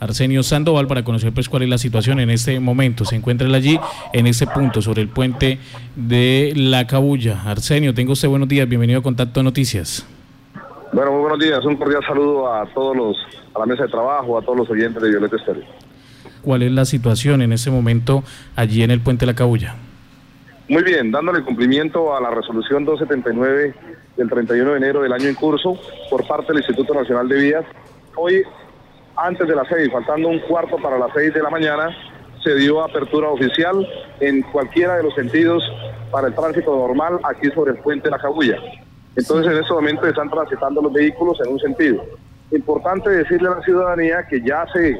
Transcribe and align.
Arsenio 0.00 0.42
Sandoval, 0.42 0.86
para 0.86 1.04
conocer 1.04 1.32
pues 1.32 1.48
cuál 1.48 1.62
es 1.62 1.68
la 1.68 1.78
situación 1.78 2.18
en 2.20 2.30
este 2.30 2.58
momento. 2.58 3.04
Se 3.04 3.16
encuentra 3.16 3.46
él 3.46 3.54
allí, 3.54 3.78
en 4.12 4.26
este 4.26 4.46
punto, 4.46 4.82
sobre 4.82 5.02
el 5.02 5.08
puente 5.08 5.58
de 5.94 6.52
La 6.56 6.86
Cabulla. 6.86 7.42
Arsenio, 7.44 7.94
tengo 7.94 8.12
usted 8.12 8.28
buenos 8.28 8.48
días, 8.48 8.68
bienvenido 8.68 9.00
a 9.00 9.02
Contacto 9.02 9.42
Noticias. 9.42 10.06
Bueno, 10.92 11.12
muy 11.12 11.20
buenos 11.20 11.38
días, 11.38 11.64
un 11.64 11.76
cordial 11.76 12.02
saludo 12.04 12.52
a 12.52 12.66
todos 12.66 12.96
los, 12.96 13.16
a 13.54 13.60
la 13.60 13.66
mesa 13.66 13.84
de 13.84 13.90
trabajo, 13.90 14.36
a 14.36 14.42
todos 14.42 14.58
los 14.58 14.70
oyentes 14.70 15.00
de 15.00 15.10
Violeta 15.10 15.36
Estéreo. 15.36 15.64
¿Cuál 16.42 16.62
es 16.62 16.72
la 16.72 16.84
situación 16.84 17.42
en 17.42 17.52
este 17.52 17.70
momento 17.70 18.24
allí 18.56 18.82
en 18.82 18.90
el 18.90 19.00
puente 19.00 19.24
de 19.24 19.32
La 19.32 19.36
Cabulla? 19.36 19.76
Muy 20.68 20.82
bien, 20.82 21.10
dándole 21.10 21.42
cumplimiento 21.42 22.16
a 22.16 22.20
la 22.20 22.30
resolución 22.30 22.84
279 22.84 23.74
del 24.16 24.28
31 24.28 24.70
de 24.70 24.76
enero 24.76 25.02
del 25.02 25.12
año 25.12 25.26
en 25.26 25.34
curso 25.34 25.78
por 26.08 26.26
parte 26.26 26.48
del 26.48 26.58
Instituto 26.58 26.94
Nacional 26.94 27.28
de 27.28 27.40
Vías. 27.40 27.64
Hoy, 28.16 28.42
antes 29.16 29.46
de 29.46 29.54
las 29.54 29.68
seis, 29.68 29.90
faltando 29.92 30.28
un 30.28 30.38
cuarto 30.40 30.76
para 30.76 30.98
las 30.98 31.10
seis 31.14 31.32
de 31.34 31.42
la 31.42 31.50
mañana, 31.50 31.94
se 32.42 32.54
dio 32.54 32.82
apertura 32.82 33.28
oficial 33.28 33.86
en 34.20 34.42
cualquiera 34.42 34.96
de 34.96 35.02
los 35.02 35.14
sentidos 35.14 35.62
para 36.10 36.28
el 36.28 36.34
tránsito 36.34 36.74
normal 36.74 37.20
aquí 37.24 37.50
sobre 37.50 37.72
el 37.72 37.78
puente 37.78 38.04
de 38.04 38.12
la 38.12 38.18
Cabulla. 38.18 38.56
Entonces, 39.16 39.52
en 39.52 39.58
este 39.58 39.74
momento 39.74 40.06
están 40.06 40.30
transitando 40.30 40.80
los 40.80 40.92
vehículos 40.92 41.38
en 41.44 41.52
un 41.52 41.58
sentido. 41.58 42.02
Importante 42.52 43.10
decirle 43.10 43.48
a 43.48 43.56
la 43.56 43.62
ciudadanía 43.62 44.26
que 44.28 44.40
ya 44.40 44.66
se 44.72 44.98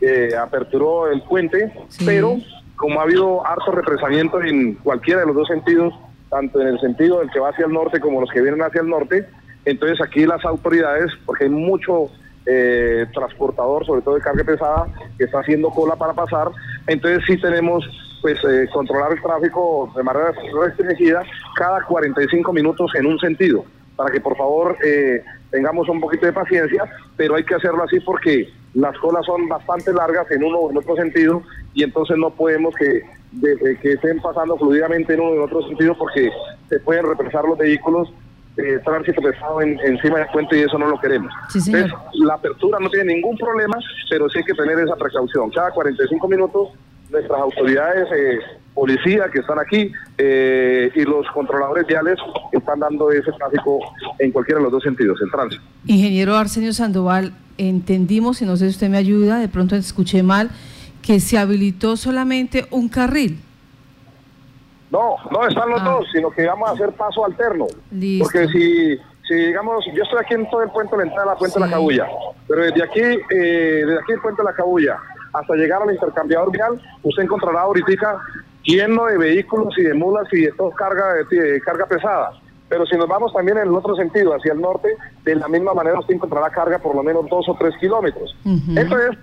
eh, 0.00 0.34
aperturó 0.36 1.08
el 1.08 1.22
puente, 1.22 1.72
pero 2.04 2.38
como 2.76 3.00
ha 3.00 3.04
habido 3.04 3.46
harto 3.46 3.70
represamiento 3.72 4.42
en 4.42 4.74
cualquiera 4.74 5.20
de 5.20 5.26
los 5.26 5.36
dos 5.36 5.48
sentidos, 5.48 5.94
tanto 6.30 6.60
en 6.60 6.68
el 6.68 6.80
sentido 6.80 7.20
del 7.20 7.30
que 7.30 7.38
va 7.38 7.50
hacia 7.50 7.66
el 7.66 7.72
norte 7.72 8.00
como 8.00 8.20
los 8.20 8.30
que 8.30 8.40
vienen 8.40 8.62
hacia 8.62 8.80
el 8.80 8.88
norte, 8.88 9.28
entonces 9.64 10.00
aquí 10.00 10.24
las 10.24 10.44
autoridades, 10.44 11.10
porque 11.26 11.44
hay 11.44 11.50
mucho 11.50 12.10
eh, 12.46 13.06
transportador, 13.12 13.84
sobre 13.84 14.02
todo 14.02 14.14
de 14.14 14.22
carga 14.22 14.44
pesada, 14.44 14.86
que 15.18 15.24
está 15.24 15.40
haciendo 15.40 15.70
cola 15.70 15.96
para 15.96 16.14
pasar, 16.14 16.48
entonces 16.86 17.22
sí 17.26 17.40
tenemos 17.40 17.84
pues 18.22 18.38
eh, 18.44 18.68
controlar 18.72 19.12
el 19.12 19.22
tráfico 19.22 19.90
de 19.96 20.02
manera 20.02 20.32
restringida 20.62 21.22
cada 21.56 21.82
45 21.84 22.52
minutos 22.52 22.92
en 22.94 23.06
un 23.06 23.18
sentido, 23.18 23.64
para 23.96 24.10
que 24.10 24.20
por 24.20 24.36
favor 24.36 24.76
eh, 24.84 25.22
tengamos 25.50 25.88
un 25.88 26.00
poquito 26.00 26.26
de 26.26 26.32
paciencia, 26.32 26.84
pero 27.16 27.34
hay 27.34 27.44
que 27.44 27.54
hacerlo 27.54 27.82
así 27.84 28.00
porque 28.00 28.48
las 28.74 28.96
colas 28.98 29.26
son 29.26 29.48
bastante 29.48 29.92
largas 29.92 30.30
en 30.30 30.44
uno 30.44 30.58
o 30.58 30.70
en 30.70 30.78
otro 30.78 30.96
sentido 30.96 31.42
y 31.74 31.82
entonces 31.82 32.16
no 32.16 32.30
podemos 32.30 32.74
que, 32.76 33.02
que 33.80 33.92
estén 33.92 34.20
pasando 34.20 34.56
fluidamente 34.56 35.14
en 35.14 35.20
uno 35.20 35.30
o 35.30 35.34
en 35.34 35.42
otro 35.42 35.62
sentido 35.66 35.96
porque 35.98 36.30
se 36.68 36.78
pueden 36.80 37.06
represar 37.06 37.44
los 37.44 37.58
vehículos 37.58 38.12
de 38.60 38.78
tránsito 38.80 39.20
pesado 39.22 39.60
encima 39.62 40.18
del 40.18 40.28
puente 40.32 40.58
y 40.58 40.62
eso 40.62 40.78
no 40.78 40.88
lo 40.88 41.00
queremos. 41.00 41.32
entonces, 41.54 41.92
la 42.14 42.34
apertura 42.34 42.78
no 42.80 42.90
tiene 42.90 43.14
ningún 43.14 43.36
problema, 43.36 43.78
pero 44.08 44.28
sí 44.28 44.38
hay 44.38 44.44
que 44.44 44.54
tener 44.54 44.78
esa 44.78 44.96
precaución. 44.96 45.50
Cada 45.50 45.70
45 45.70 46.28
minutos 46.28 46.68
nuestras 47.10 47.40
autoridades, 47.40 48.08
eh, 48.16 48.38
policía 48.74 49.28
que 49.32 49.40
están 49.40 49.58
aquí 49.58 49.92
eh, 50.16 50.90
y 50.94 51.02
los 51.02 51.26
controladores 51.34 51.86
viales 51.86 52.16
están 52.52 52.80
dando 52.80 53.10
ese 53.10 53.32
tráfico 53.32 53.80
en 54.18 54.30
cualquiera 54.30 54.58
de 54.58 54.64
los 54.64 54.72
dos 54.72 54.82
sentidos, 54.82 55.18
el 55.22 55.30
tránsito. 55.30 55.62
Ingeniero 55.86 56.36
Arsenio 56.36 56.72
Sandoval, 56.72 57.32
entendimos, 57.58 58.40
y 58.42 58.46
no 58.46 58.56
sé 58.56 58.66
si 58.66 58.70
usted 58.70 58.88
me 58.88 58.96
ayuda, 58.96 59.38
de 59.38 59.48
pronto 59.48 59.76
escuché 59.76 60.22
mal, 60.22 60.50
que 61.02 61.20
se 61.20 61.38
habilitó 61.38 61.96
solamente 61.96 62.66
un 62.70 62.88
carril. 62.88 63.40
No, 64.90 65.16
no 65.30 65.46
están 65.46 65.70
los 65.70 65.80
ah. 65.82 65.90
dos, 65.90 66.06
sino 66.12 66.30
que 66.30 66.46
vamos 66.46 66.68
a 66.68 66.72
hacer 66.72 66.92
paso 66.92 67.24
alterno. 67.24 67.66
Porque 67.90 68.48
si, 68.48 68.96
si 69.26 69.34
digamos, 69.34 69.84
yo 69.94 70.02
estoy 70.02 70.18
aquí 70.20 70.34
en 70.34 70.48
todo 70.50 70.62
el 70.62 70.70
puente 70.70 70.96
de 70.96 71.04
la 71.04 71.08
entrada 71.08 71.32
la 71.32 71.38
Puente 71.38 71.58
de 71.58 71.66
la 71.66 71.70
Cabulla, 71.70 72.08
pero 72.48 72.62
desde 72.62 72.82
aquí, 72.82 73.00
eh, 73.00 73.84
desde 73.86 74.00
aquí 74.00 74.12
el 74.12 74.20
puente 74.20 74.42
de 74.42 74.48
la 74.48 74.54
Cabulla 74.54 74.98
hasta 75.32 75.54
llegar 75.54 75.82
al 75.82 75.92
intercambiador 75.92 76.50
vial, 76.50 76.80
usted 77.04 77.22
encontrará 77.22 77.60
ahorita 77.60 78.18
lleno 78.64 79.06
de 79.06 79.18
vehículos 79.18 79.76
y 79.78 79.82
de 79.82 79.94
mulas 79.94 80.26
y 80.32 80.42
de 80.42 80.52
todo 80.52 80.70
carga, 80.72 81.14
de, 81.30 81.60
carga 81.60 81.86
pesada. 81.86 82.32
Pero 82.68 82.86
si 82.86 82.96
nos 82.96 83.08
vamos 83.08 83.32
también 83.32 83.58
en 83.58 83.68
el 83.68 83.74
otro 83.74 83.96
sentido, 83.96 84.34
hacia 84.34 84.52
el 84.52 84.60
norte, 84.60 84.88
de 85.24 85.34
la 85.34 85.48
misma 85.48 85.74
manera 85.74 85.98
usted 85.98 86.14
encontrará 86.14 86.50
carga 86.50 86.78
por 86.78 86.94
lo 86.94 87.02
menos 87.02 87.28
dos 87.28 87.48
o 87.48 87.56
tres 87.58 87.74
kilómetros. 87.80 88.36
Entonces, 88.44 89.18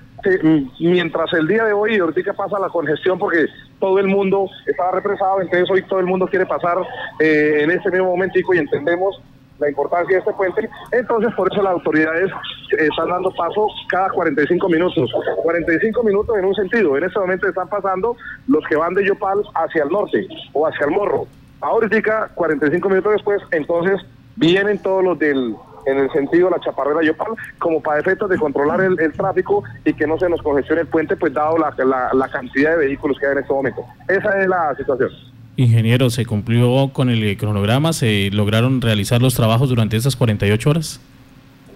mientras 0.79 1.31
el 1.33 1.47
día 1.47 1.63
de 1.66 1.73
hoy, 1.73 1.97
ahorita 1.97 2.33
pasa 2.33 2.59
la 2.59 2.69
congestión 2.69 3.19
porque 3.19 3.45
todo 3.79 4.00
el 4.00 4.07
mundo 4.07 4.50
estaba 4.66 4.91
represado, 4.91 5.41
entonces 5.41 5.69
hoy 5.69 5.83
todo 5.83 6.00
el 6.00 6.05
mundo 6.05 6.28
quiere 6.28 6.45
pasar 6.45 6.78
eh, 7.19 7.59
en 7.61 7.72
este 7.72 7.91
mismo 7.91 8.07
momentico 8.07 8.53
y 8.53 8.57
entendemos 8.57 9.22
la 9.59 9.69
importancia 9.69 10.16
de 10.16 10.19
este 10.19 10.33
puente. 10.33 10.69
Entonces, 10.91 11.33
por 11.35 11.51
eso 11.51 11.61
las 11.61 11.73
autoridades 11.73 12.31
están 12.77 13.09
dando 13.09 13.31
paso 13.31 13.67
cada 13.89 14.09
45 14.09 14.69
minutos. 14.69 15.11
45 15.44 16.03
minutos 16.03 16.38
en 16.38 16.45
un 16.45 16.56
sentido. 16.56 16.97
En 16.97 17.03
este 17.03 17.19
momento 17.19 17.47
están 17.47 17.67
pasando 17.67 18.16
los 18.47 18.63
que 18.67 18.75
van 18.75 18.94
de 18.94 19.06
Yopal 19.06 19.44
hacia 19.56 19.83
el 19.83 19.89
norte 19.89 20.27
o 20.53 20.67
hacia 20.67 20.85
el 20.85 20.91
Morro. 20.91 21.27
Ahorita, 21.61 22.29
45 22.35 22.89
minutos 22.89 23.13
después, 23.13 23.41
entonces 23.51 24.00
vienen 24.35 24.77
todos 24.79 25.03
los 25.03 25.17
del 25.17 25.56
en 25.88 26.00
el 26.00 26.12
sentido 26.12 26.50
de 26.50 26.58
la 26.58 26.64
chaparrera 26.64 27.02
Yopal, 27.02 27.34
como 27.59 27.81
para 27.81 28.00
efectos 28.00 28.30
de 28.30 28.38
controlar 28.38 28.81
el, 28.81 28.98
tráfico 29.14 29.64
y 29.86 29.94
que 29.94 30.06
no 30.06 30.20
se 30.20 30.30
nos 30.30 30.42
congestione 30.42 30.81
el 30.81 30.88
puente, 30.88 31.16
pues 31.16 31.34
dado 31.34 31.58
la, 31.58 31.74
la 32.14 32.28
cantidad 32.30 32.72
de 32.72 32.86
vehículos 32.86 33.18
que 33.20 33.25
hay 33.25 33.31
en 33.34 33.38
este 33.40 33.53
momento. 33.53 33.86
Esa 34.08 34.42
es 34.42 34.48
la 34.48 34.75
situación. 34.75 35.09
Ingeniero, 35.56 36.12
¿se 36.12 36.25
cumplió 36.25 36.92
con 36.94 37.09
el 37.09 37.36
cronograma? 37.36 37.92
¿Se 37.92 38.30
lograron 38.31 38.80
realizar 38.80 39.22
los 39.22 39.34
trabajos 39.34 39.70
durante 39.70 39.98
esas 39.98 40.16
48 40.16 40.70
horas? 40.70 41.02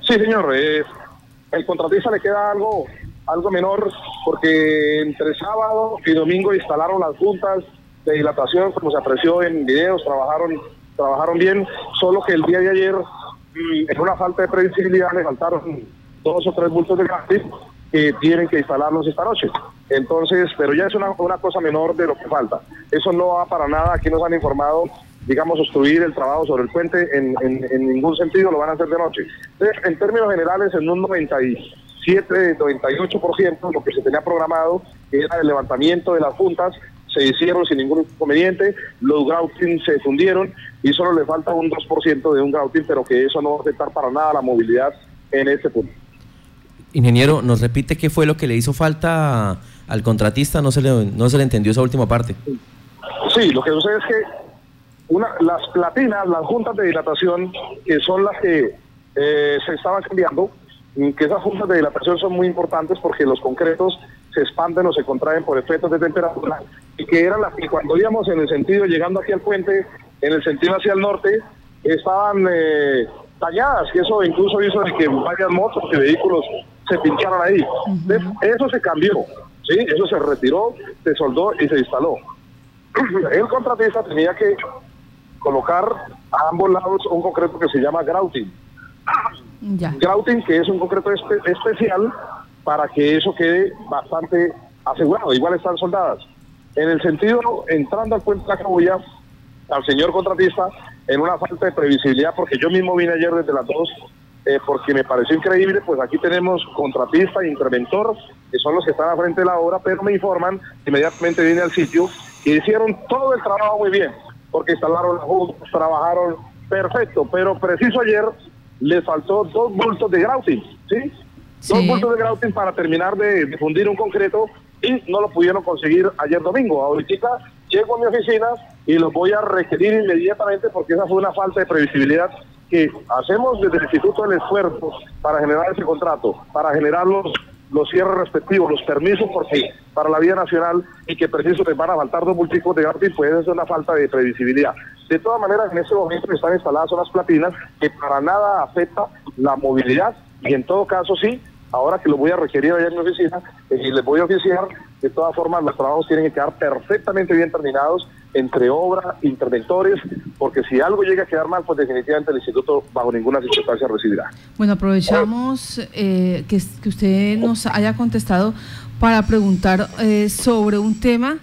Sí, 0.06 0.14
señor. 0.14 0.54
Eh, 0.56 0.84
el 1.52 1.66
contratista 1.66 2.12
le 2.12 2.20
queda 2.20 2.52
algo, 2.52 2.86
algo 3.26 3.50
menor 3.50 3.92
porque 4.24 5.02
entre 5.02 5.34
sábado 5.36 5.98
y 6.06 6.12
domingo 6.12 6.54
instalaron 6.54 7.00
las 7.00 7.18
juntas 7.18 7.64
de 8.06 8.14
dilatación, 8.14 8.72
como 8.72 8.92
se 8.92 8.98
apreció 8.98 9.42
en 9.44 9.66
videos, 9.66 10.04
trabajaron, 10.04 10.60
trabajaron 10.96 11.38
bien, 11.38 11.68
solo 12.00 12.22
que 12.22 12.34
el 12.34 12.44
día 12.44 12.60
de 12.60 12.70
ayer, 12.70 12.96
en 13.56 14.00
una 14.00 14.16
falta 14.16 14.44
de 14.44 14.47
previsibilidad, 14.47 15.12
le 15.13 15.23
faltaron 15.23 15.84
dos 16.23 16.47
o 16.47 16.53
tres 16.53 16.69
bultos 16.69 16.97
de 16.97 17.06
gas 17.06 17.25
que 17.28 18.13
tienen 18.22 18.47
que 18.47 18.59
instalarlos 18.59 19.07
esta 19.07 19.25
noche. 19.25 19.47
Entonces, 19.89 20.50
pero 20.57 20.73
ya 20.73 20.85
es 20.85 20.95
una, 20.95 21.12
una 21.17 21.38
cosa 21.38 21.59
menor 21.59 21.95
de 21.95 22.07
lo 22.07 22.16
que 22.16 22.28
falta. 22.28 22.62
Eso 22.89 23.12
no 23.12 23.28
va 23.28 23.45
para 23.45 23.67
nada, 23.67 23.94
aquí 23.94 24.09
nos 24.09 24.23
han 24.23 24.34
informado, 24.34 24.85
digamos, 25.28 25.59
obstruir 25.59 26.01
el 26.01 26.13
trabajo 26.13 26.45
sobre 26.45 26.63
el 26.63 26.69
puente 26.69 27.07
en, 27.17 27.35
en, 27.41 27.88
ningún 27.88 28.16
sentido, 28.16 28.51
lo 28.51 28.59
van 28.59 28.69
a 28.69 28.73
hacer 28.73 28.88
de 28.88 28.97
noche. 28.97 29.22
Entonces, 29.53 29.78
en 29.83 30.00
términos 30.00 30.31
generales, 30.31 30.73
en 30.73 30.89
un 30.89 31.01
97, 31.01 32.57
98%, 32.57 33.73
lo 33.73 33.83
que 33.83 33.91
se 33.91 34.01
tenía 34.01 34.22
programado, 34.22 34.81
era 35.12 35.41
el 35.41 35.47
levantamiento 35.47 36.13
de 36.13 36.22
las 36.22 36.33
juntas, 36.35 36.73
se 37.14 37.26
hicieron 37.26 37.66
sin 37.66 37.78
ningún 37.78 38.02
inconveniente, 38.02 38.76
los 39.02 39.26
grouting 39.26 39.82
se 39.84 40.00
fundieron 40.00 40.54
y 40.82 40.94
solo 40.94 41.14
le 41.14 41.26
falta 41.26 41.54
un 41.54 41.70
2% 41.70 42.34
de 42.34 42.42
un 42.42 42.52
grouting, 42.52 42.84
pero 42.88 43.04
que 43.04 43.26
eso 43.26 43.42
no 43.42 43.52
va 43.52 43.58
a 43.58 43.62
afectar 43.62 43.92
para 43.92 44.10
nada 44.10 44.34
la 44.34 44.42
movilidad 44.42 44.94
en 45.32 45.48
este 45.50 45.70
punto. 45.70 45.92
Ingeniero, 46.94 47.42
¿nos 47.42 47.62
repite 47.62 47.98
qué 47.98 48.10
fue 48.10 48.26
lo 48.26 48.36
que 48.36 48.48
le 48.48 48.56
hizo 48.56 48.74
falta 48.74 49.60
al 49.88 50.04
contratista? 50.04 50.62
No 50.62 50.72
se 50.72 50.82
le, 50.82 51.06
no 51.06 51.30
se 51.30 51.38
le 51.38 51.44
entendió 51.44 51.72
esa 51.72 51.82
última 51.82 52.06
parte. 52.06 52.36
Sí, 53.34 53.50
lo 53.52 53.62
que 53.62 53.72
sucede 53.72 53.98
es 53.98 54.06
que 54.06 54.24
una, 55.08 55.28
las 55.40 55.68
platinas, 55.74 56.28
las 56.28 56.46
juntas 56.46 56.76
de 56.76 56.88
dilatación, 56.88 57.52
que 57.86 58.00
son 58.00 58.24
las 58.24 58.40
que 58.42 58.76
eh, 59.16 59.58
se 59.66 59.74
estaban 59.74 60.02
cambiando, 60.04 60.52
que 60.96 61.26
esas 61.26 61.42
juntas 61.42 61.70
de 61.70 61.76
dilatación 61.78 62.18
son 62.18 62.34
muy 62.34 62.48
importantes 62.48 62.98
porque 63.00 63.26
los 63.26 63.40
concretos 63.40 63.98
se 64.34 64.42
expanden 64.42 64.86
o 64.86 64.94
se 64.94 65.03
contraen 65.03 65.44
por 65.44 65.58
efectos 65.58 65.92
de 65.92 66.00
temperatura 66.00 66.62
y 66.97 67.06
que 67.06 67.24
eran 67.24 67.42
las 67.42 67.53
que 67.56 67.68
cuando 67.68 67.97
íbamos 67.97 68.28
en 68.28 68.40
el 68.40 68.47
sentido 68.47 68.86
llegando 68.86 69.19
aquí 69.19 69.31
al 69.31 69.42
puente, 69.42 69.86
en 70.22 70.34
el 70.34 70.44
sentido 70.44 70.75
hacia 70.75 70.94
el 70.94 71.00
norte, 71.00 71.42
estaban 71.84 72.47
eh, 72.50 73.08
talladas 73.40 73.88
y 73.94 74.00
eso 74.00 74.24
incluso 74.24 74.62
hizo 74.62 74.81
de 74.84 74.94
que 74.94 75.08
varias 75.08 75.50
motos 75.50 75.84
y 75.92 75.97
vehículos 75.97 76.46
se 76.88 76.97
pincharon 77.00 77.42
ahí. 77.42 77.66
Eso 78.42 78.69
se 78.69 78.81
cambió, 78.81 79.25
¿sí? 79.63 79.80
Eso 79.80 80.07
se 80.07 80.19
retiró, 80.19 80.75
se 81.04 81.13
soldó 81.16 81.54
y 81.60 81.68
se 81.68 81.80
instaló. 81.80 82.16
El 83.31 83.48
contratista 83.48 84.04
tenía 84.04 84.33
que 84.36 84.56
colocar 85.39 85.86
a 86.31 86.50
ambos 86.50 86.69
lados 86.69 87.01
un 87.10 87.22
concreto 87.22 87.57
que 87.60 87.68
se 87.69 87.80
llama 87.80 88.04
grouting. 88.04 88.51
Grouting, 89.62 90.44
que 90.44 90.57
es 90.57 90.69
un 90.69 90.80
concreto 90.80 91.12
especial 91.12 92.13
para 92.63 92.88
que 92.88 93.18
eso 93.18 93.34
quede 93.36 93.72
bastante 93.90 94.54
asegurado. 94.86 95.34
Igual 95.34 95.56
están 95.56 95.78
soldadas. 95.78 96.19
En 96.75 96.90
el 96.90 97.02
sentido, 97.02 97.66
entrando 97.68 98.16
al 98.16 98.22
puente 98.22 98.44
de 98.44 98.50
la 98.50 98.58
Cabulla, 98.58 98.98
al 99.69 99.86
señor 99.86 100.12
contratista, 100.12 100.69
en 101.08 101.19
una 101.19 101.38
falta 101.38 101.66
de 101.66 101.72
previsibilidad, 101.72 102.34
porque 102.36 102.58
yo 102.58 102.69
mismo 102.69 102.96
vine 102.96 103.13
ayer 103.13 103.31
desde 103.31 103.54
las 103.54 103.66
dos 103.66 103.90
eh, 104.46 104.58
porque 104.66 104.94
me 104.94 105.04
pareció 105.04 105.36
increíble, 105.36 105.81
pues 105.86 106.00
aquí 106.00 106.18
tenemos 106.18 106.63
contratista 106.75 107.42
e 107.42 107.50
interventor, 107.50 108.18
que 108.52 108.58
son 108.58 108.74
los 108.74 108.84
que 108.84 108.92
están 108.92 109.10
a 109.10 109.16
frente 109.16 109.42
de 109.42 109.46
la 109.46 109.60
obra, 109.60 109.78
pero 109.78 110.02
me 110.02 110.14
informan, 110.14 110.60
inmediatamente 110.86 111.44
vine 111.44 111.62
al 111.62 111.72
sitio, 111.72 112.10
que 112.44 112.56
hicieron 112.56 112.98
todo 113.07 113.36
el 113.36 113.44
trabajo 113.44 113.78
muy 113.78 113.92
bien, 113.92 114.12
porque 114.50 114.72
instalaron 114.72 115.19
juntos, 115.19 115.69
trabajaron 115.72 116.38
perfecto, 116.69 117.28
pero 117.31 117.60
preciso 117.60 118.02
ayer 118.02 118.24
les 118.80 119.06
faltó 119.06 119.44
dos 119.44 119.74
bultos 119.74 120.10
de 120.10 120.22
grouting, 120.22 120.64
¿sí? 120.90 121.14
Dos 121.68 121.86
bultos 121.86 122.18
de 122.18 122.24
grouting 122.24 122.52
para 122.54 122.74
terminar 122.74 123.16
de, 123.16 123.56
fundir 123.60 123.88
un 123.88 123.96
concreto 123.96 124.46
y 124.81 124.94
no 125.12 125.22
lo 125.22 125.30
pudieron 125.30 125.63
conseguir 125.63 126.10
ayer 126.18 126.42
domingo. 126.42 126.84
Ahorita 126.84 127.28
llego 127.69 127.96
a 127.96 128.00
mi 128.00 128.06
oficina 128.08 128.48
y 128.88 128.98
los 128.98 129.13
voy 129.13 129.31
a 129.31 129.42
requerir 129.42 129.94
inmediatamente 129.94 130.69
porque 130.69 130.94
esa 130.94 131.06
fue 131.06 131.18
una 131.18 131.31
falta 131.34 131.60
de 131.60 131.68
previsibilidad 131.68 132.31
que 132.69 132.90
hacemos 133.10 133.62
desde 133.62 133.78
el 133.78 133.84
Instituto 133.84 134.24
del 134.24 134.40
Esfuerzo 134.40 134.92
para 135.22 135.40
generar 135.40 135.72
ese 135.72 135.84
contrato, 135.84 136.36
para 136.52 136.74
generar 136.74 137.06
los, 137.06 137.31
los 137.72 137.90
cierres 137.90 138.16
respectivos, 138.16 138.72
los 138.72 138.81
permisos 138.84 139.30
porque 139.31 139.72
para 139.94 140.10
la 140.10 140.19
vía 140.19 140.34
nacional 140.34 140.84
y 141.06 141.16
que 141.16 141.30
preciso 141.30 141.64
te 141.64 141.74
van 141.74 141.92
a 141.92 141.96
faltar 141.96 142.25
dos 142.25 142.36
múltiples 142.36 142.75
de 142.75 142.81
gratis, 142.81 143.12
pues 143.16 143.34
es 143.34 143.48
una 143.48 143.66
falta 143.66 143.94
de 143.94 144.10
previsibilidad. 144.10 144.74
De 145.10 145.19
todas 145.19 145.42
maneras, 145.42 145.72
en 145.72 145.78
este 145.78 145.94
momento 145.94 146.31
están 146.31 146.54
instaladas 146.54 146.92
unas 146.92 147.10
platinas 147.10 147.54
que 147.80 147.90
para 147.92 148.19
nada 148.19 148.64
afecta 148.64 149.06
la 149.38 149.56
movilidad 149.57 150.16
y 150.42 150.54
en 150.54 150.64
todo 150.66 150.86
caso 150.88 151.16
sí, 151.18 151.40
ahora 151.71 152.00
que 152.00 152.09
lo 152.09 152.18
voy 152.18 152.31
a 152.31 152.35
requerir 152.35 152.73
allá 152.73 152.88
en 152.88 152.94
mi 152.94 153.00
oficina 153.00 153.41
eh, 153.69 153.79
y 153.81 153.91
les 153.91 154.03
voy 154.03 154.19
a 154.19 154.25
oficiar, 154.25 154.68
de 155.01 155.09
todas 155.09 155.35
formas 155.35 155.63
los 155.63 155.75
trabajos 155.75 156.07
tienen 156.07 156.25
que 156.25 156.33
quedar 156.33 156.57
perfectamente 156.57 157.33
bien 157.33 157.51
terminados 157.51 158.07
entre 158.33 158.69
obra, 158.69 159.18
interventores, 159.21 160.00
porque 160.38 160.62
si 160.69 160.79
algo 160.79 161.03
llega 161.03 161.23
a 161.23 161.25
quedar 161.25 161.47
mal, 161.47 161.63
pues 161.65 161.77
definitivamente 161.79 162.31
el 162.31 162.38
instituto 162.38 162.83
bajo 162.94 163.12
ninguna 163.12 163.41
circunstancia 163.41 163.88
recibirá. 163.88 164.29
Bueno, 164.57 164.73
aprovechamos 164.73 165.79
eh, 165.94 166.45
que, 166.47 166.56
usted 166.56 167.38
nos 167.38 167.65
haya 167.65 167.95
contestado 167.95 168.53
para 169.00 169.21
preguntar 169.23 169.88
eh, 170.00 170.29
sobre 170.29 170.77
un 170.77 171.00
tema 171.00 171.39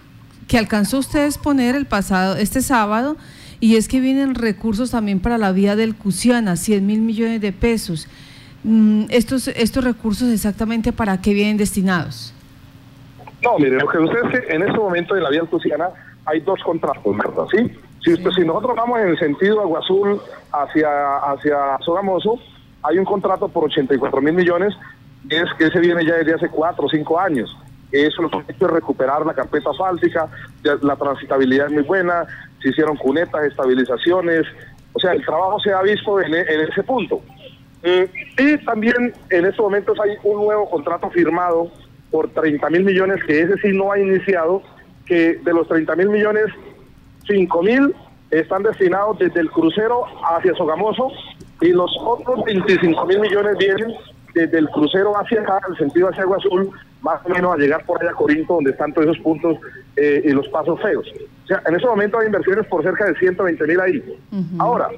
que 0.47 0.57
alcanzó 0.57 0.99
usted 0.99 1.21
a 1.21 1.27
exponer 1.27 1.77
el 1.77 1.87
pasado, 1.87 2.37
este 2.37 2.63
sábado, 2.63 3.17
y 3.61 3.77
es 3.77 3.89
que 3.89 4.01
vienen 4.01 4.35
recursos 4.35 4.93
también 4.93 5.21
para 5.21 5.37
la 5.37 5.53
vía 5.53 5.77
del 5.77 5.95
Cusiana, 5.95 6.57
100 6.57 6.87
mil 6.87 7.01
millones 7.01 7.41
de 7.41 7.53
pesos. 7.53 8.09
Mm, 8.65 9.05
estos, 9.11 9.49
¿Estos 9.49 9.85
recursos 9.85 10.29
exactamente 10.33 10.93
para 10.93 11.21
qué 11.21 11.33
vienen 11.33 11.57
destinados? 11.57 12.35
No, 13.43 13.59
mire, 13.59 13.79
lo 13.79 13.87
que 13.87 13.99
usted 13.99 14.19
es 14.25 14.41
que 14.41 14.55
en 14.55 14.63
este 14.63 14.79
momento 14.79 15.17
en 15.17 15.23
la 15.23 15.31
vía 15.31 15.41
del 15.41 15.49
Cusiana 15.49 15.89
hay 16.25 16.41
dos 16.41 16.61
contratos, 16.65 17.17
¿verdad? 17.17 17.45
¿Sí? 17.51 17.71
Si, 18.05 18.17
si 18.17 18.45
nosotros 18.45 18.75
vamos 18.77 19.01
en 19.01 19.09
el 19.09 19.19
sentido 19.19 19.61
Agua 19.61 19.81
Azul 19.81 20.21
hacia, 20.53 21.17
hacia 21.19 21.79
Sogamoso, 21.85 22.39
hay 22.83 22.99
un 22.99 23.05
contrato 23.05 23.49
por 23.49 23.65
84 23.65 24.21
mil 24.21 24.35
millones, 24.35 24.75
es 25.29 25.45
que 25.57 25.67
ese 25.67 25.81
viene 25.81 26.05
ya 26.05 26.15
desde 26.15 26.35
hace 26.35 26.49
cuatro 26.49 26.87
o 26.87 26.89
cinco 26.89 27.19
años. 27.19 27.57
Eso 27.93 28.23
lo 28.23 28.31
que 28.31 28.45
es 28.49 28.59
recuperar 28.59 29.25
la 29.25 29.35
carpeta 29.35 29.73
fáltica, 29.73 30.29
la 30.63 30.97
transitabilidad 30.97 31.67
es 31.67 31.73
muy 31.73 31.83
buena, 31.83 32.27
se 32.63 32.71
hicieron 32.71 32.97
cunetas, 32.97 33.45
estabilizaciones, 33.45 34.47
o 34.93 35.01
sea, 35.01 35.13
el 35.13 35.25
trabajo 35.25 35.61
se 35.61 35.73
ha 35.73 35.81
visto 35.83 36.21
en, 36.21 36.35
ese 36.35 36.83
punto. 36.83 37.23
Mm, 37.83 38.43
y 38.43 38.65
también 38.65 39.13
en 39.31 39.47
estos 39.47 39.65
momentos 39.65 39.99
hay 40.01 40.17
un 40.25 40.45
nuevo 40.45 40.69
contrato 40.69 41.11
firmado 41.11 41.71
por 42.11 42.29
30 42.31 42.71
mil 42.71 42.85
millones, 42.85 43.23
que 43.25 43.41
ese 43.43 43.57
sí 43.59 43.69
no 43.73 43.93
ha 43.93 43.99
iniciado, 43.99 44.63
que 45.07 45.35
de 45.37 45.53
los 45.53 45.69
30 45.69 45.95
mil 45.97 46.09
millones, 46.09 46.47
5 47.27 47.63
mil 47.63 47.95
están 48.31 48.63
destinados 48.63 49.19
desde 49.19 49.41
el 49.41 49.51
crucero 49.51 50.05
hacia 50.25 50.55
Sogamoso 50.55 51.11
y 51.61 51.73
los 51.73 51.91
otros 52.01 52.45
25 52.45 53.07
mil 53.07 53.21
millones 53.21 53.57
vienen 53.59 53.95
desde 54.35 54.59
el 54.59 54.69
crucero 54.69 55.15
hacia 55.15 55.41
acá, 55.41 55.61
el 55.69 55.77
sentido 55.77 56.09
hacia 56.09 56.23
Agua 56.23 56.37
Azul, 56.37 56.71
más 57.01 57.21
o 57.25 57.29
menos 57.29 57.55
a 57.55 57.57
llegar 57.57 57.85
por 57.87 58.01
allá 58.01 58.11
a 58.11 58.15
Corinto, 58.15 58.55
donde 58.55 58.71
están 58.71 58.93
todos 58.93 59.09
esos 59.09 59.19
puntos 59.23 59.57
eh, 59.97 60.23
y 60.25 60.31
los 60.31 60.47
pasos 60.49 60.81
feos. 60.81 61.07
O 61.45 61.47
sea, 61.47 61.63
en 61.67 61.75
ese 61.75 61.87
momento 61.87 62.19
hay 62.19 62.27
inversiones 62.27 62.67
por 62.67 62.83
cerca 62.83 63.07
de 63.07 63.15
120 63.19 63.67
mil 63.67 63.81
ahí. 63.81 64.19
Ahora, 64.59 64.91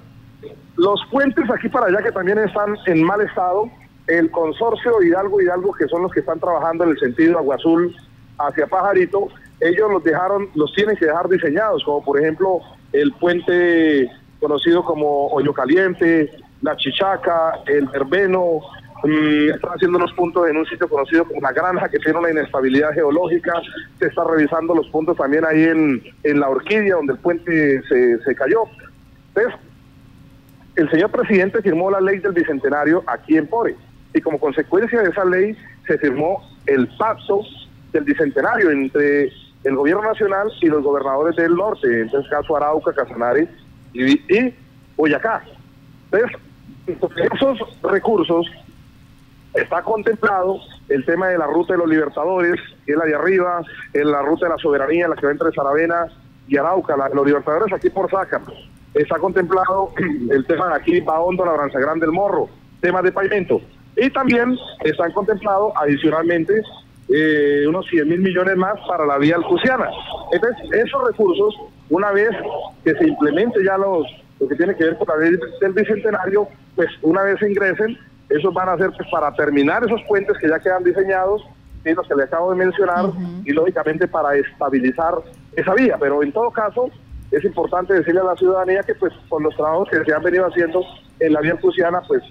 los 0.80 0.98
puentes 1.10 1.44
aquí 1.50 1.68
para 1.68 1.86
allá 1.86 2.02
que 2.02 2.10
también 2.10 2.38
están 2.38 2.74
en 2.86 3.02
mal 3.02 3.20
estado, 3.20 3.70
el 4.06 4.30
consorcio 4.30 5.02
Hidalgo 5.02 5.40
Hidalgo, 5.42 5.74
que 5.74 5.86
son 5.88 6.02
los 6.02 6.10
que 6.10 6.20
están 6.20 6.40
trabajando 6.40 6.84
en 6.84 6.90
el 6.90 6.98
sentido 6.98 7.36
Agua 7.36 7.56
Azul 7.56 7.94
hacia 8.38 8.66
Pajarito, 8.66 9.28
ellos 9.60 9.92
los 9.92 10.02
dejaron, 10.02 10.48
los 10.54 10.72
tienen 10.72 10.96
que 10.96 11.04
dejar 11.04 11.28
diseñados, 11.28 11.84
como 11.84 12.02
por 12.02 12.18
ejemplo 12.18 12.60
el 12.94 13.12
puente 13.12 14.10
conocido 14.40 14.82
como 14.82 15.26
Hoyo 15.26 15.52
Caliente, 15.52 16.30
la 16.62 16.74
Chichaca, 16.78 17.60
el 17.66 17.86
Verbeno, 17.88 18.60
mm, 19.04 19.50
están 19.54 19.72
haciendo 19.72 19.98
los 19.98 20.12
puntos 20.14 20.48
en 20.48 20.56
un 20.56 20.64
sitio 20.64 20.88
conocido 20.88 21.26
como 21.26 21.42
la 21.42 21.52
Granja, 21.52 21.90
que 21.90 21.98
tiene 21.98 22.20
una 22.20 22.30
inestabilidad 22.30 22.94
geológica, 22.94 23.52
se 23.98 24.06
está 24.06 24.24
revisando 24.24 24.74
los 24.74 24.88
puntos 24.88 25.14
también 25.18 25.44
ahí 25.44 25.62
en, 25.62 26.02
en 26.22 26.40
la 26.40 26.48
Orquídea, 26.48 26.94
donde 26.94 27.12
el 27.12 27.18
puente 27.18 27.82
se, 27.82 28.18
se 28.22 28.34
cayó. 28.34 28.62
Entonces, 29.34 29.60
el 30.76 30.90
señor 30.90 31.10
presidente 31.10 31.62
firmó 31.62 31.90
la 31.90 32.00
ley 32.00 32.18
del 32.18 32.32
Bicentenario 32.32 33.02
aquí 33.06 33.36
en 33.36 33.46
Pore, 33.46 33.76
y 34.14 34.20
como 34.20 34.38
consecuencia 34.38 35.02
de 35.02 35.10
esa 35.10 35.24
ley 35.24 35.56
se 35.86 35.98
firmó 35.98 36.42
el 36.66 36.88
pacto 36.96 37.42
del 37.92 38.04
Bicentenario 38.04 38.70
entre 38.70 39.32
el 39.64 39.76
gobierno 39.76 40.02
nacional 40.02 40.50
y 40.60 40.66
los 40.66 40.82
gobernadores 40.82 41.36
del 41.36 41.54
norte, 41.54 41.86
en 42.00 42.06
este 42.06 42.28
caso 42.30 42.56
Arauca, 42.56 42.92
Casanare 42.92 43.48
y, 43.92 44.54
Boyacá. 44.96 45.42
Entonces, 46.86 47.28
esos 47.32 47.58
recursos 47.82 48.46
está 49.54 49.82
contemplado 49.82 50.60
el 50.88 51.04
tema 51.04 51.28
de 51.28 51.38
la 51.38 51.46
ruta 51.46 51.74
de 51.74 51.78
los 51.78 51.88
libertadores, 51.88 52.60
que 52.84 52.92
es 52.92 52.98
la 52.98 53.04
de 53.04 53.14
arriba, 53.14 53.62
en 53.92 54.10
la 54.10 54.22
ruta 54.22 54.46
de 54.46 54.52
la 54.52 54.58
soberanía, 54.58 55.08
la 55.08 55.16
que 55.16 55.26
va 55.26 55.32
entre 55.32 55.52
Saravena 55.52 56.06
y 56.48 56.56
Arauca, 56.56 56.96
los 57.12 57.26
libertadores 57.26 57.72
aquí 57.72 57.90
por 57.90 58.10
Saca. 58.10 58.40
Está 58.94 59.18
contemplado 59.18 59.92
el 60.30 60.44
tema 60.46 60.68
de 60.68 60.74
aquí, 60.74 61.04
Hondo, 61.06 61.44
la 61.44 61.52
Branza 61.52 61.78
Grande, 61.78 62.06
el 62.06 62.12
Morro, 62.12 62.48
temas 62.80 63.02
de 63.02 63.12
pavimento. 63.12 63.60
Y 63.96 64.10
también 64.10 64.56
están 64.84 65.12
contemplados 65.12 65.72
adicionalmente 65.76 66.62
eh, 67.08 67.64
unos 67.68 67.86
100 67.86 68.08
mil 68.08 68.20
millones 68.20 68.56
más 68.56 68.74
para 68.88 69.04
la 69.04 69.18
vía 69.18 69.36
alcuciana. 69.36 69.88
Entonces, 70.32 70.58
esos 70.72 71.06
recursos, 71.06 71.54
una 71.88 72.12
vez 72.12 72.30
que 72.84 72.94
se 72.94 73.06
implemente 73.06 73.64
ya 73.64 73.76
los 73.76 74.06
lo 74.40 74.48
que 74.48 74.56
tiene 74.56 74.74
que 74.74 74.84
ver 74.84 74.96
con 74.96 75.06
la 75.06 75.16
ley 75.16 75.38
del 75.60 75.72
bicentenario, 75.72 76.48
pues 76.74 76.88
una 77.02 77.22
vez 77.22 77.38
se 77.38 77.50
ingresen, 77.50 77.98
esos 78.30 78.54
van 78.54 78.70
a 78.70 78.78
ser 78.78 78.90
pues, 78.96 79.08
para 79.10 79.32
terminar 79.34 79.84
esos 79.84 80.00
puentes 80.08 80.36
que 80.38 80.48
ya 80.48 80.58
quedan 80.58 80.82
diseñados, 80.82 81.42
y 81.84 81.92
los 81.92 82.06
que 82.06 82.14
le 82.14 82.24
acabo 82.24 82.50
de 82.50 82.56
mencionar, 82.56 83.06
y 83.44 83.52
lógicamente 83.52 84.06
para 84.08 84.34
estabilizar 84.36 85.14
esa 85.56 85.74
vía. 85.74 85.96
Pero 85.98 86.22
en 86.22 86.32
todo 86.32 86.50
caso, 86.50 86.90
es 87.30 87.44
importante 87.44 87.94
decirle 87.94 88.20
a 88.20 88.24
la 88.24 88.36
ciudadanía 88.36 88.82
que 88.82 88.94
pues 88.94 89.12
con 89.28 89.42
los 89.42 89.54
trabajos 89.54 89.88
que 89.88 90.04
se 90.04 90.12
han 90.12 90.22
venido 90.22 90.46
haciendo 90.46 90.82
en 91.20 91.32
la 91.32 91.40
vía 91.40 91.52
alcuciana, 91.52 92.02
pues 92.06 92.22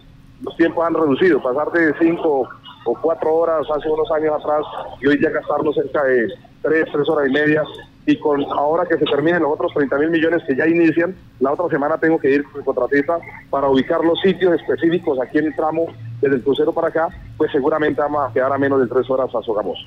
los 0.41 0.55
tiempos 0.57 0.85
han 0.85 0.93
reducido, 0.93 1.41
pasar 1.41 1.71
de 1.71 1.93
cinco 1.99 2.47
o 2.85 2.93
cuatro 3.01 3.33
horas 3.33 3.65
hace 3.75 3.89
unos 3.89 4.09
años 4.11 4.35
atrás 4.39 4.61
y 5.01 5.07
hoy 5.07 5.19
ya 5.21 5.29
gastarnos 5.29 5.75
cerca 5.75 6.03
de 6.03 6.27
tres, 6.61 6.85
tres 6.91 7.09
horas 7.09 7.29
y 7.29 7.31
media 7.31 7.63
y 8.05 8.17
con 8.17 8.43
ahora 8.43 8.85
que 8.85 8.97
se 8.97 9.05
terminen 9.05 9.43
los 9.43 9.51
otros 9.51 9.71
30 9.73 9.97
mil 9.99 10.09
millones 10.09 10.41
que 10.47 10.55
ya 10.55 10.65
inician, 10.67 11.15
la 11.39 11.51
otra 11.51 11.67
semana 11.69 11.97
tengo 11.97 12.17
que 12.19 12.31
ir 12.31 12.43
con 12.51 12.63
contratista 12.63 13.19
para 13.49 13.67
ubicar 13.67 14.03
los 14.03 14.19
sitios 14.21 14.59
específicos 14.59 15.19
aquí 15.21 15.37
en 15.37 15.45
el 15.45 15.55
tramo 15.55 15.85
desde 16.19 16.37
el 16.37 16.43
crucero 16.43 16.73
para 16.73 16.87
acá, 16.87 17.09
pues 17.37 17.51
seguramente 17.51 18.01
vamos 18.01 18.29
a 18.29 18.33
quedar 18.33 18.51
a 18.51 18.57
menos 18.57 18.81
de 18.81 18.87
tres 18.87 19.09
horas 19.09 19.33
a 19.33 19.41
Sogamos. 19.43 19.77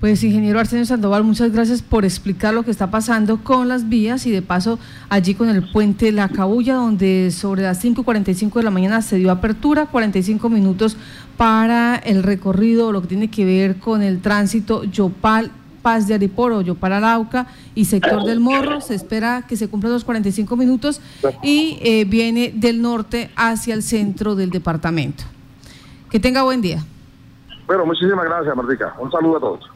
Pues 0.00 0.22
ingeniero 0.22 0.60
Arsenio 0.60 0.84
Sandoval, 0.84 1.24
muchas 1.24 1.52
gracias 1.52 1.80
por 1.80 2.04
explicar 2.04 2.52
lo 2.52 2.64
que 2.64 2.70
está 2.70 2.90
pasando 2.90 3.38
con 3.42 3.66
las 3.66 3.88
vías 3.88 4.26
y 4.26 4.30
de 4.30 4.42
paso 4.42 4.78
allí 5.08 5.34
con 5.34 5.48
el 5.48 5.70
puente 5.72 6.12
La 6.12 6.28
Cabulla, 6.28 6.74
donde 6.74 7.30
sobre 7.30 7.62
las 7.62 7.82
5.45 7.82 8.52
de 8.56 8.62
la 8.62 8.70
mañana 8.70 9.00
se 9.00 9.16
dio 9.16 9.30
apertura, 9.30 9.86
45 9.86 10.50
minutos 10.50 10.98
para 11.38 11.96
el 11.96 12.22
recorrido, 12.22 12.92
lo 12.92 13.00
que 13.00 13.08
tiene 13.08 13.30
que 13.30 13.46
ver 13.46 13.78
con 13.78 14.02
el 14.02 14.20
tránsito 14.20 14.84
Yopal 14.84 15.50
Paz 15.80 16.06
de 16.06 16.14
Ariporo, 16.14 16.60
Yopal 16.60 16.92
Arauca 16.92 17.46
y 17.74 17.86
sector 17.86 18.22
del 18.24 18.38
Morro. 18.38 18.82
Se 18.82 18.94
espera 18.94 19.46
que 19.48 19.56
se 19.56 19.68
cumplan 19.68 19.92
los 19.94 20.04
45 20.04 20.56
minutos 20.56 21.00
y 21.42 21.78
eh, 21.80 22.04
viene 22.04 22.52
del 22.54 22.82
norte 22.82 23.30
hacia 23.34 23.72
el 23.72 23.82
centro 23.82 24.34
del 24.34 24.50
departamento. 24.50 25.24
Que 26.10 26.20
tenga 26.20 26.42
buen 26.42 26.60
día. 26.60 26.84
Bueno, 27.66 27.86
muchísimas 27.86 28.26
gracias, 28.26 28.54
Martica. 28.54 28.94
Un 28.98 29.10
saludo 29.10 29.36
a 29.38 29.40
todos. 29.40 29.75